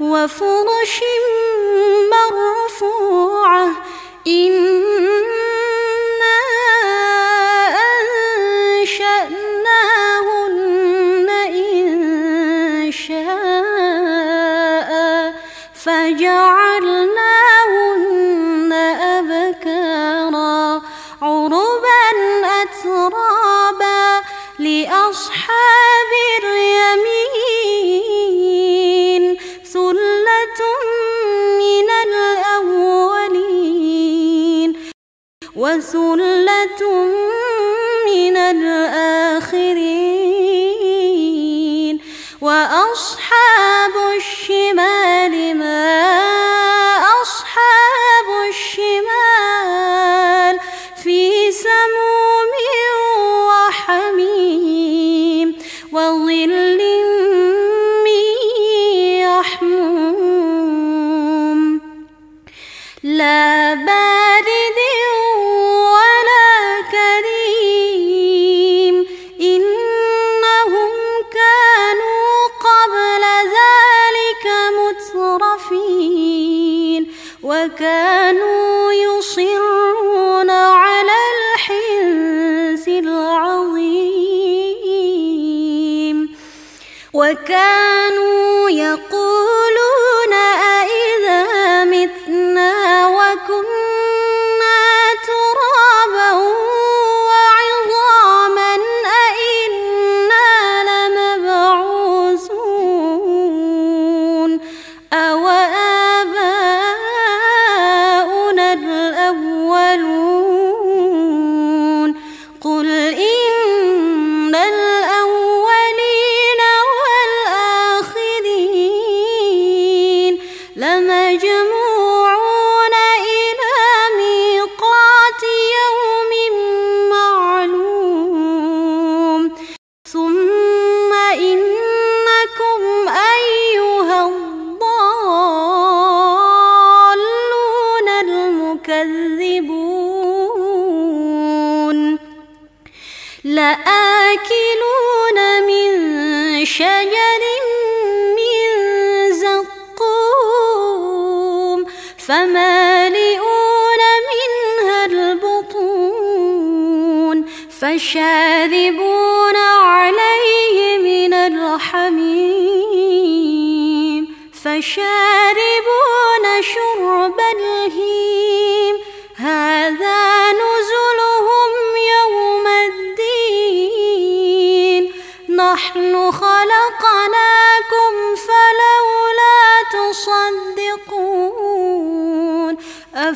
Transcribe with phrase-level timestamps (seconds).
[0.00, 1.00] وفرش
[2.12, 3.66] مرفوعة.
[4.26, 5.59] إن
[35.60, 36.82] وثلة
[38.08, 39.60] من الآخرين
[42.40, 45.92] وأصحاب الشمال ما
[47.22, 49.74] أصحاب الشمال
[51.04, 52.52] في سموم
[53.50, 55.48] وحميم
[55.92, 56.80] وظل
[58.04, 58.24] من
[59.28, 60.40] يحموم.
[63.02, 64.09] لا بأس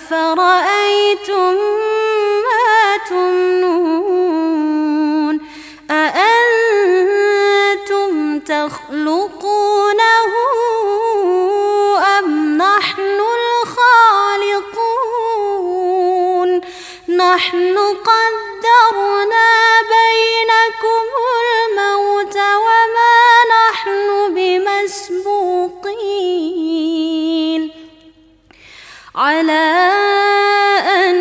[0.05, 1.55] أفرأيتم
[2.45, 4.55] ما تمنون
[5.91, 7.31] أأنتم
[8.39, 10.27] تخلقونه
[12.19, 12.29] أم
[12.59, 13.19] نحن
[14.61, 14.91] الخالقون
[17.09, 18.44] نحن قدرنا
[29.17, 29.67] على
[30.87, 31.15] أن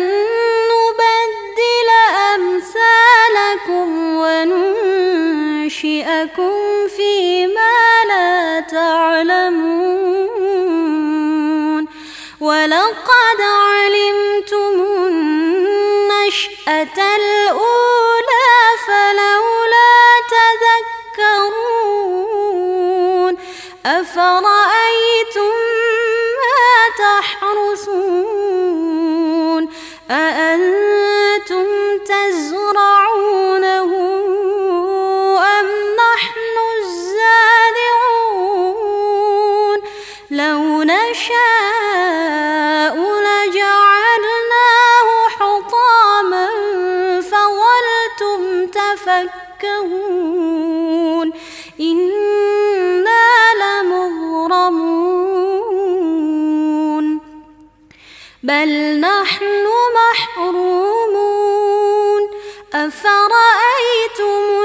[0.70, 1.88] نبدل
[2.34, 5.68] أمثالكم وننشئكم
[6.96, 7.76] فيما
[8.08, 9.94] لا تعلمون.
[12.40, 14.74] ولقد علمتم
[15.06, 18.54] النشأة الأولى
[18.86, 19.94] فلولا
[20.34, 21.54] تذكرون.
[23.86, 25.13] أفرأيتم
[30.10, 31.66] أأنتم
[32.04, 33.90] تزرعونه
[35.58, 38.18] أم نحن الزارعون؟
[40.30, 41.34] لو نشاء
[43.26, 46.48] لجعلناه حطاما
[47.20, 50.14] فظلتم تفكهون.
[51.80, 52.23] إنا
[58.44, 61.24] بل نحن محرومون.
[62.74, 64.64] أفرأيتم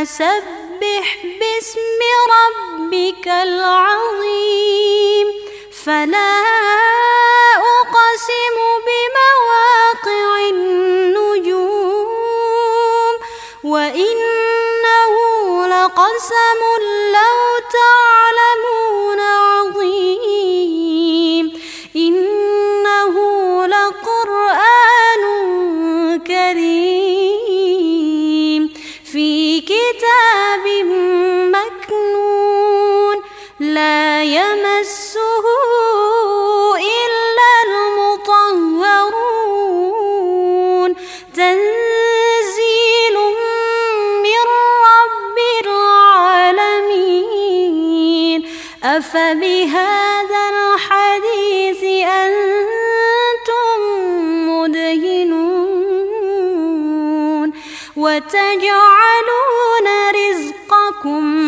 [0.00, 2.00] فسبح باسم
[2.32, 5.26] ربك العظيم.
[5.84, 6.40] فلا
[7.56, 8.56] أقسم
[58.02, 61.39] وتجعلون رزقكم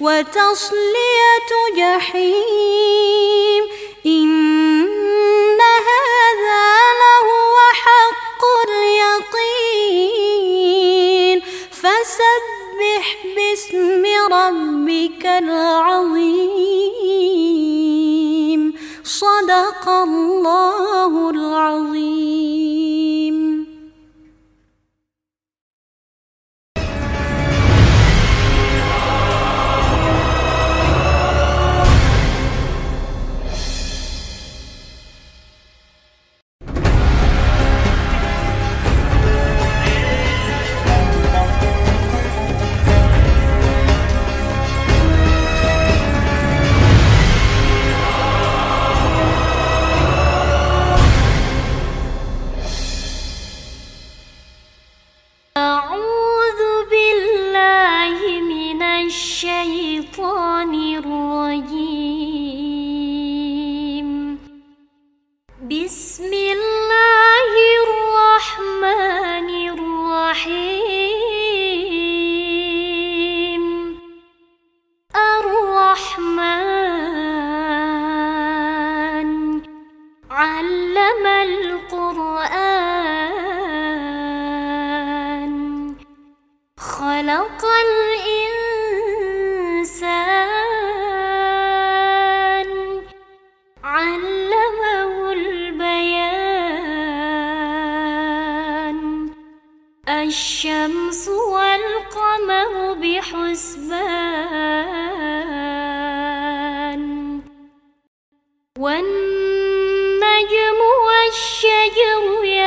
[0.00, 3.07] وتصلية جحيم.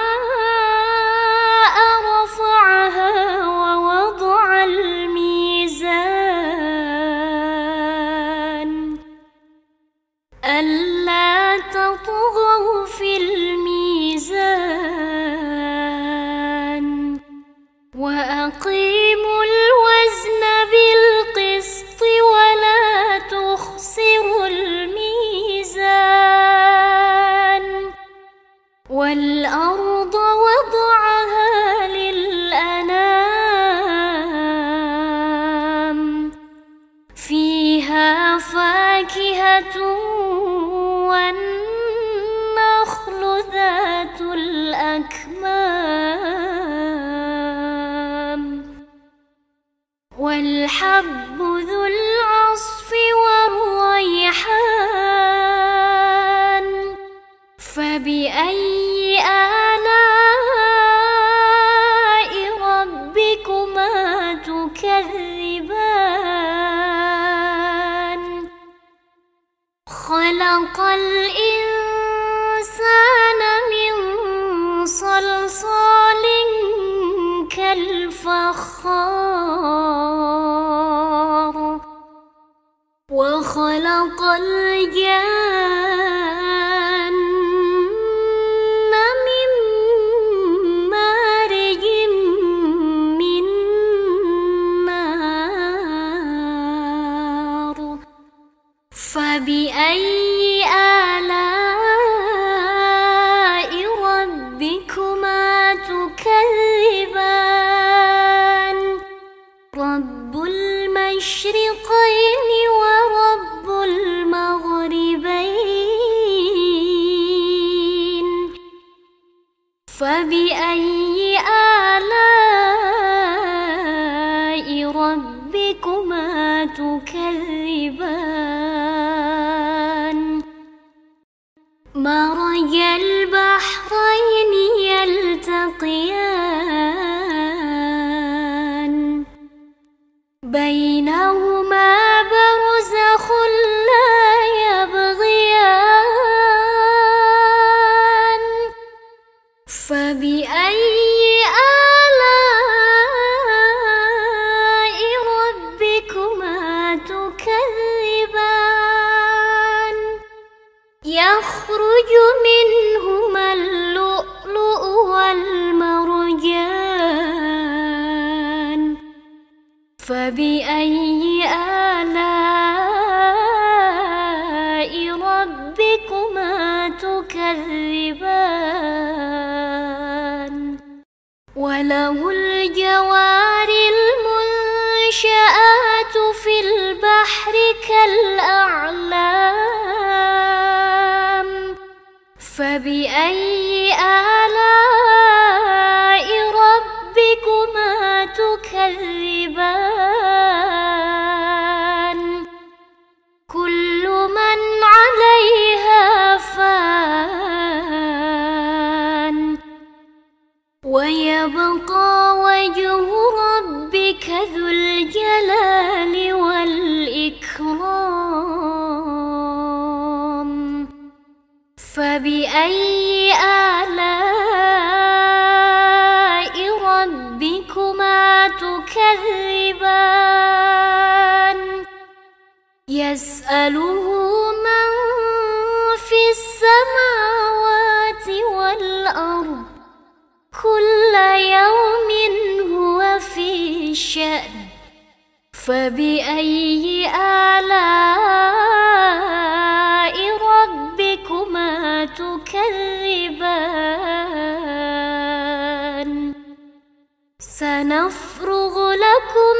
[84.38, 84.65] one
[214.42, 217.76] ذو الجلال والإكرام.
[221.94, 224.16] فبأي آلاء
[226.78, 229.96] ربكما تكذبان؟
[232.88, 234.04] يسأله
[234.66, 234.90] من
[235.96, 239.64] في السماوات والأرض
[240.62, 242.05] كل يوم
[243.96, 244.50] شأن.
[245.52, 247.76] فبأي آلاء
[250.38, 252.56] ربكما تكذبان؟
[257.38, 259.56] سنفرغ لكم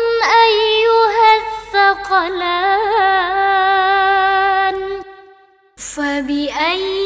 [0.48, 2.76] أيها الثقلان.
[5.76, 7.05] فبأي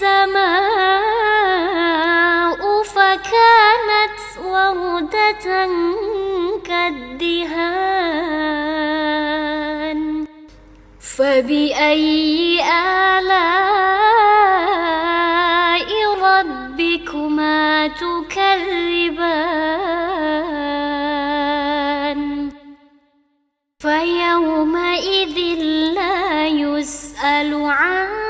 [0.00, 1.60] السماء
[2.82, 5.46] فكانت وردة
[6.64, 8.00] كالدهان.
[11.00, 13.40] فبأي آلاء
[16.22, 19.30] ربكما تكذبان؟
[23.78, 25.38] فيومئذ
[25.94, 28.29] لا يسأل عن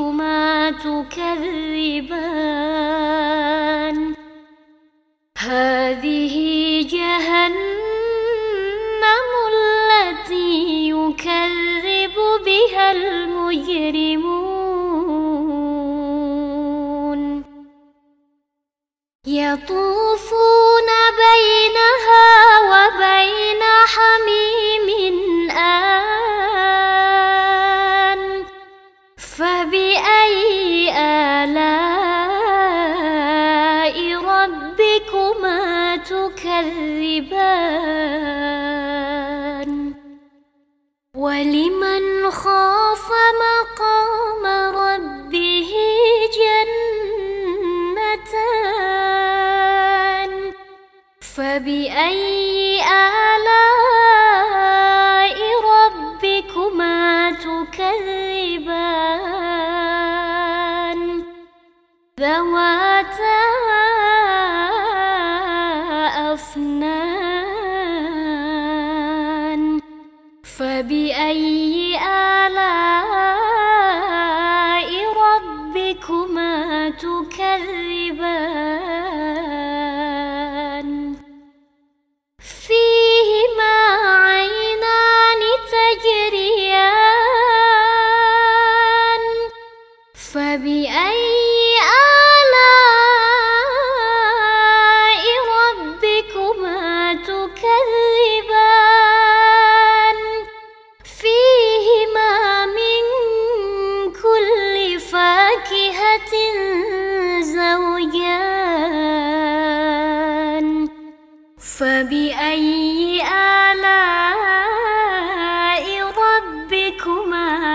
[0.00, 1.96] ربكما تكذبان.
[5.38, 6.36] هذه
[6.90, 7.50] جهنم
[9.52, 14.40] التي يكذب بها المجرمون.
[19.26, 20.88] يطوفون
[21.20, 22.39] بينها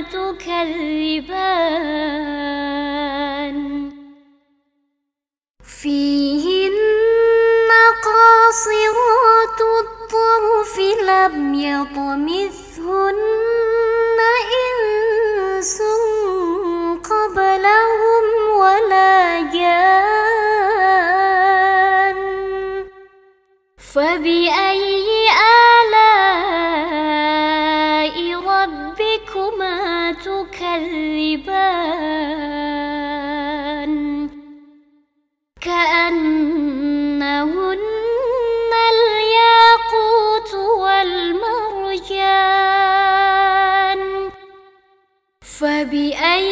[0.00, 1.12] تكذبان.
[5.82, 7.70] فيهن
[8.04, 10.74] قاصرات الطرف
[11.08, 13.18] لم يطمثهن
[14.62, 15.78] إنس
[17.10, 18.24] قبلهم
[18.58, 19.92] ولا جان.
[23.94, 24.31] فبأي
[35.64, 37.22] كأنهن
[38.92, 42.30] الياقوت والمرجان
[45.42, 46.51] فبأي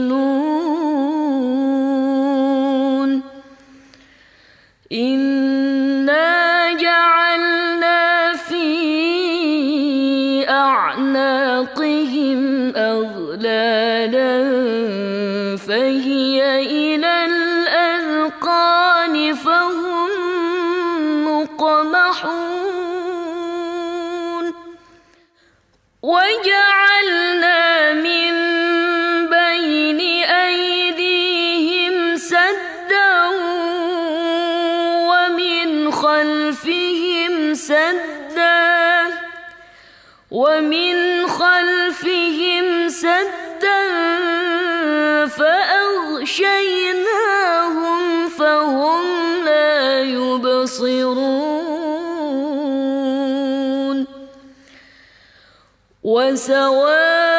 [0.00, 0.42] مؤمنون
[4.92, 8.68] إنا جعلنا في
[10.48, 12.02] أعناقهم
[16.60, 17.22] إلى
[19.34, 20.10] فهم
[21.24, 22.52] مقمحون.
[26.02, 26.71] وجعلنا
[40.62, 43.82] ومن خلفهم سدا
[45.26, 46.38] فأغشيناهم
[48.28, 49.04] فهم
[49.44, 51.32] لا يبصرون.
[56.04, 57.31] وسواء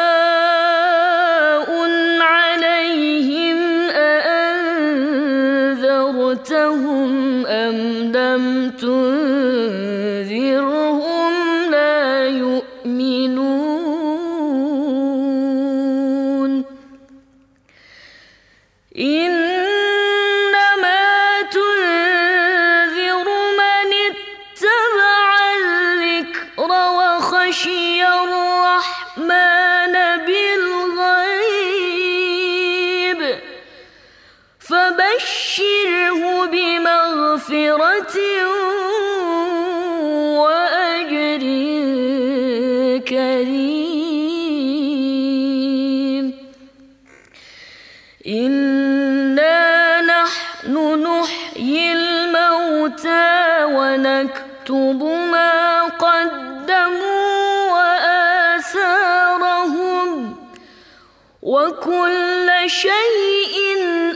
[61.84, 63.60] وكل شيء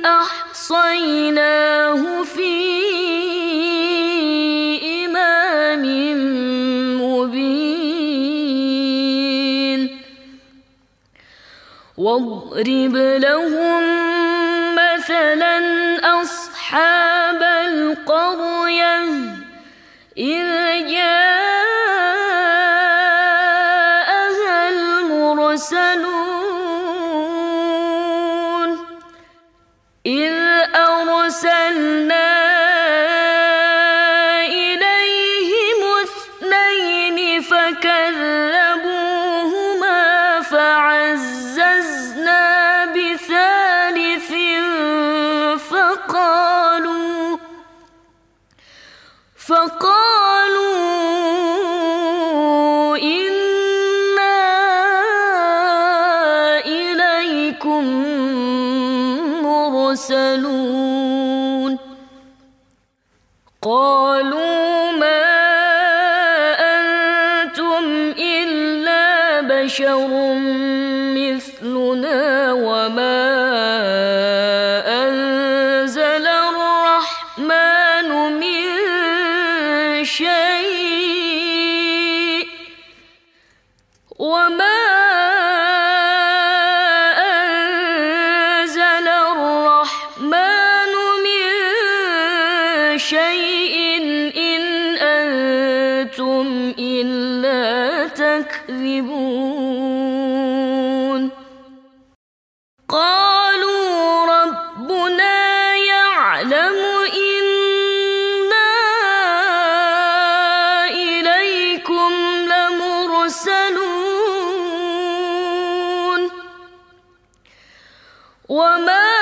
[0.05, 2.55] أحصيناه في
[5.05, 5.85] إمام
[7.03, 7.49] مبين.
[11.99, 13.83] واضرب لهم
[14.75, 15.59] مثلا
[16.23, 19.05] أصحاب القرية
[20.17, 20.49] إذ
[20.91, 21.28] جاءوا
[118.49, 119.18] 我们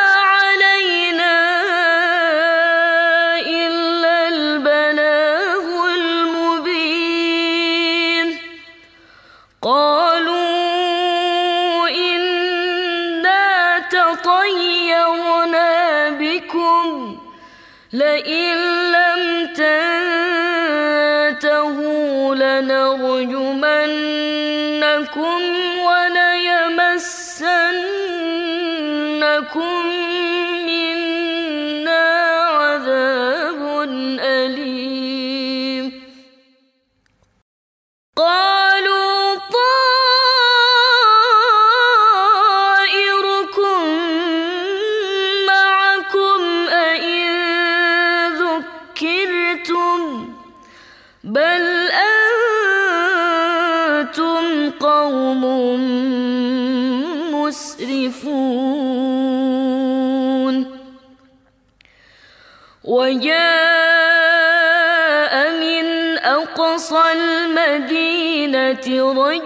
[68.96, 69.40] る思い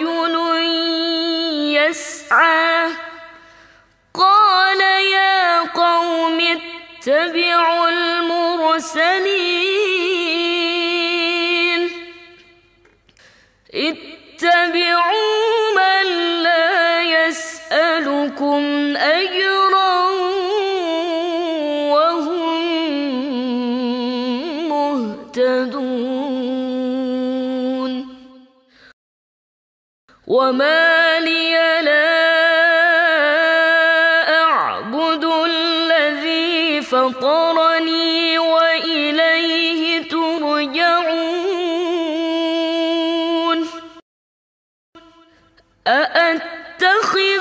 [30.31, 32.31] وما لي لا
[34.43, 41.11] أعبد الذي فطرني وإليه ترجعون
[45.87, 47.40] أأتخذ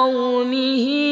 [0.00, 1.09] قومه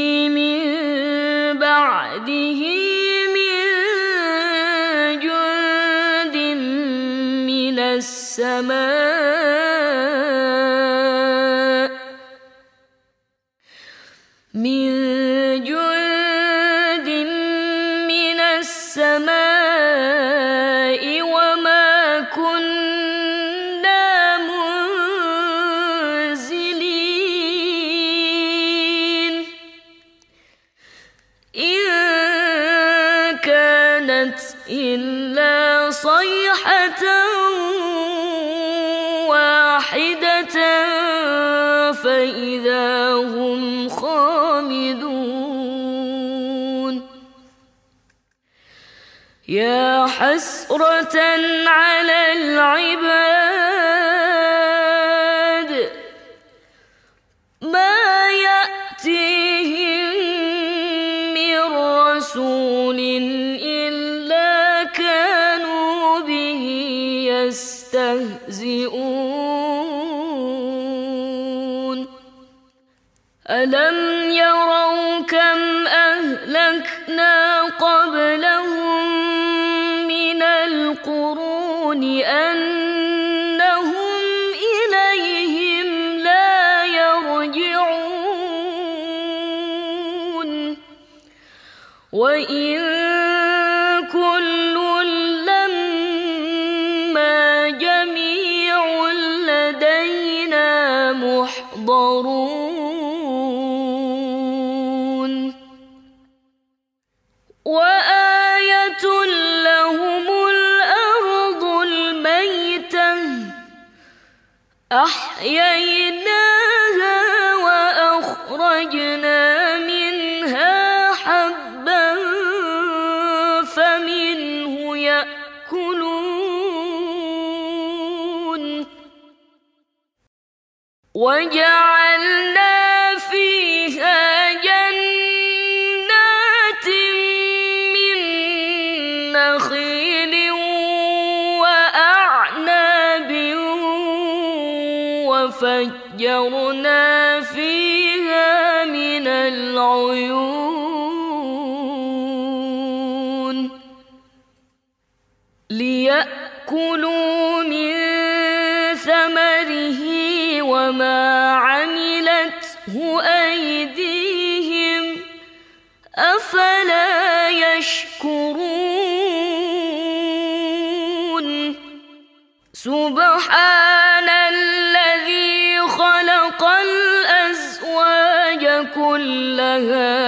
[50.19, 51.17] حسرة
[51.67, 53.31] على العباد.
[57.63, 57.97] ما
[58.49, 59.79] يأتيهم
[61.35, 62.99] من رسول
[63.63, 66.63] إلا كانوا به
[67.31, 68.59] يستهزئون.
[73.51, 77.48] ألم يروا كم أهلكنا
[92.19, 92.79] وإن
[94.13, 94.77] كل
[95.47, 97.39] لما
[97.69, 99.13] جميع
[99.49, 100.69] لدينا
[101.13, 102.49] محضرون
[107.65, 109.05] وآية
[109.65, 113.15] لهم الأرض الميتة
[114.93, 116.28] أحيينا
[131.29, 132.77] وجعلنا
[133.31, 136.07] فيها جنات
[137.95, 138.19] من
[139.33, 140.35] نخيل
[141.61, 143.31] وأعناب
[145.29, 147.05] وفجرنا
[147.41, 150.79] فيها من العيون
[155.71, 157.48] ليأكلوا
[160.89, 165.17] وما عملته أيديهم
[166.17, 168.69] أفلا يشكرون
[172.73, 178.65] سبحان الذي خلق الأزواج
[178.95, 180.28] كلها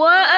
[0.00, 0.29] وآية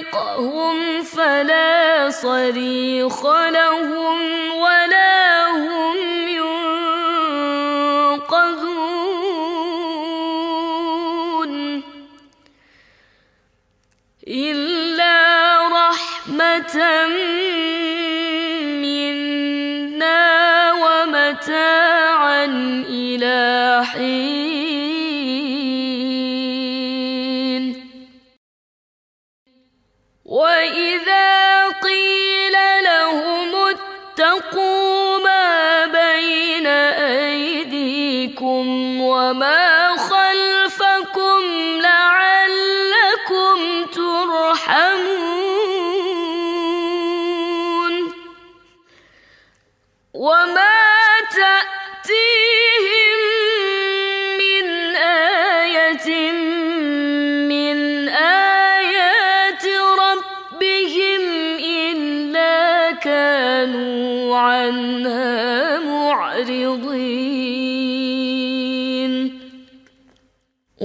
[0.00, 4.18] نغرقهم فلا صريخ لهم
[4.52, 5.09] ولا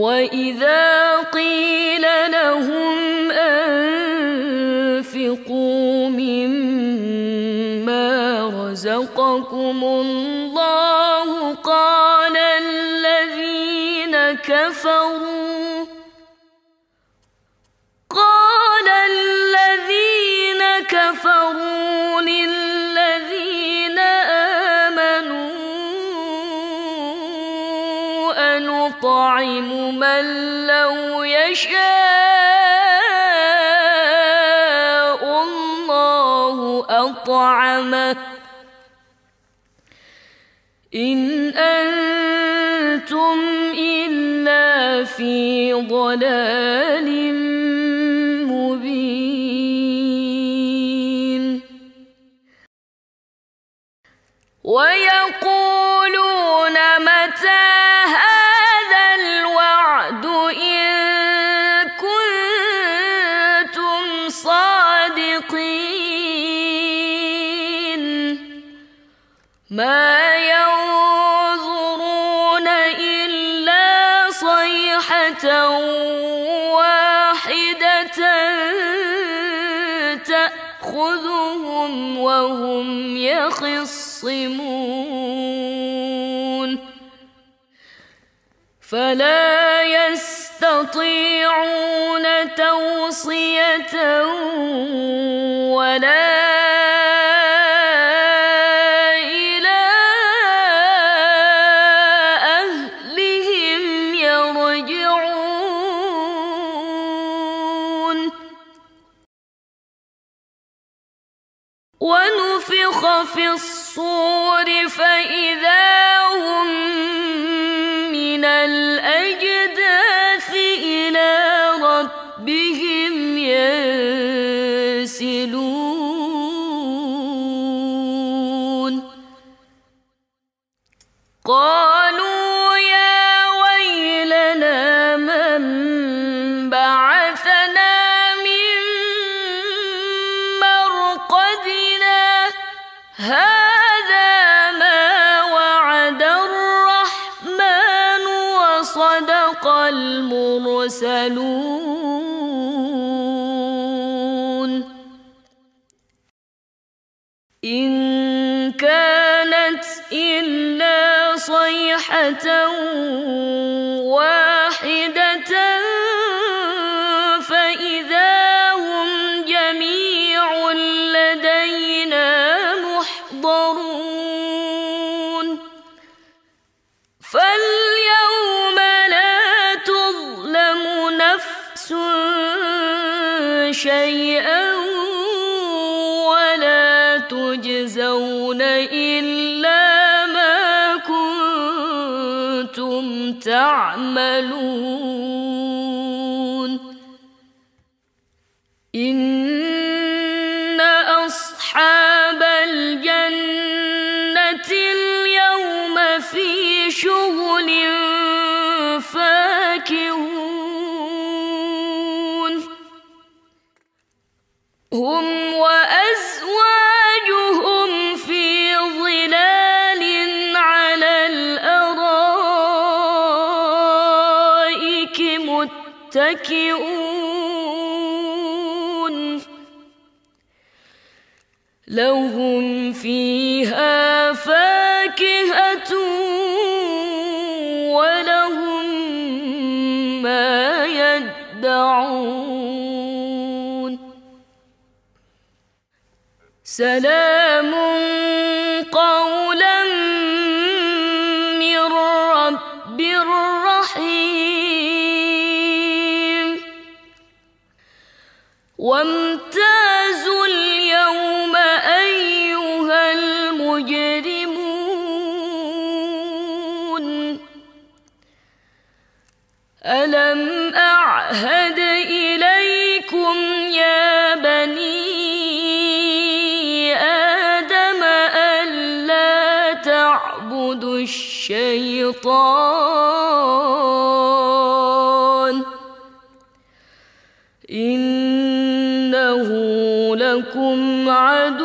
[0.05, 3.31] وإذا قيل لهم
[5.01, 8.05] أنفقوا مما
[8.53, 11.14] رزقكم الله
[37.45, 38.17] طعمك
[40.95, 41.19] إن
[41.49, 43.37] أنتم
[43.77, 47.09] إلا في ضلال
[85.05, 86.05] يخصمون
[88.81, 91.05] فلا يستطيعون
[92.55, 94.23] توصية
[95.73, 96.35] ولا
[99.23, 99.81] إلى
[102.61, 105.35] أهلهم يرجعون.
[111.99, 113.74] ونفخ في الص...
[113.97, 117.14] الصور فإذا هم
[157.65, 162.67] إن كانت إلا صيحة
[164.01, 165.74] واحدة
[246.75, 247.71] سلام
[248.91, 249.83] قولا
[251.59, 252.99] من رب
[253.67, 254.35] رحيم
[258.77, 264.65] وامتازوا اليوم أيها المجرمون.
[269.85, 271.94] ألم أعهد
[282.15, 282.55] الشيطان.
[287.71, 289.49] إنه
[290.15, 291.64] لكم عدو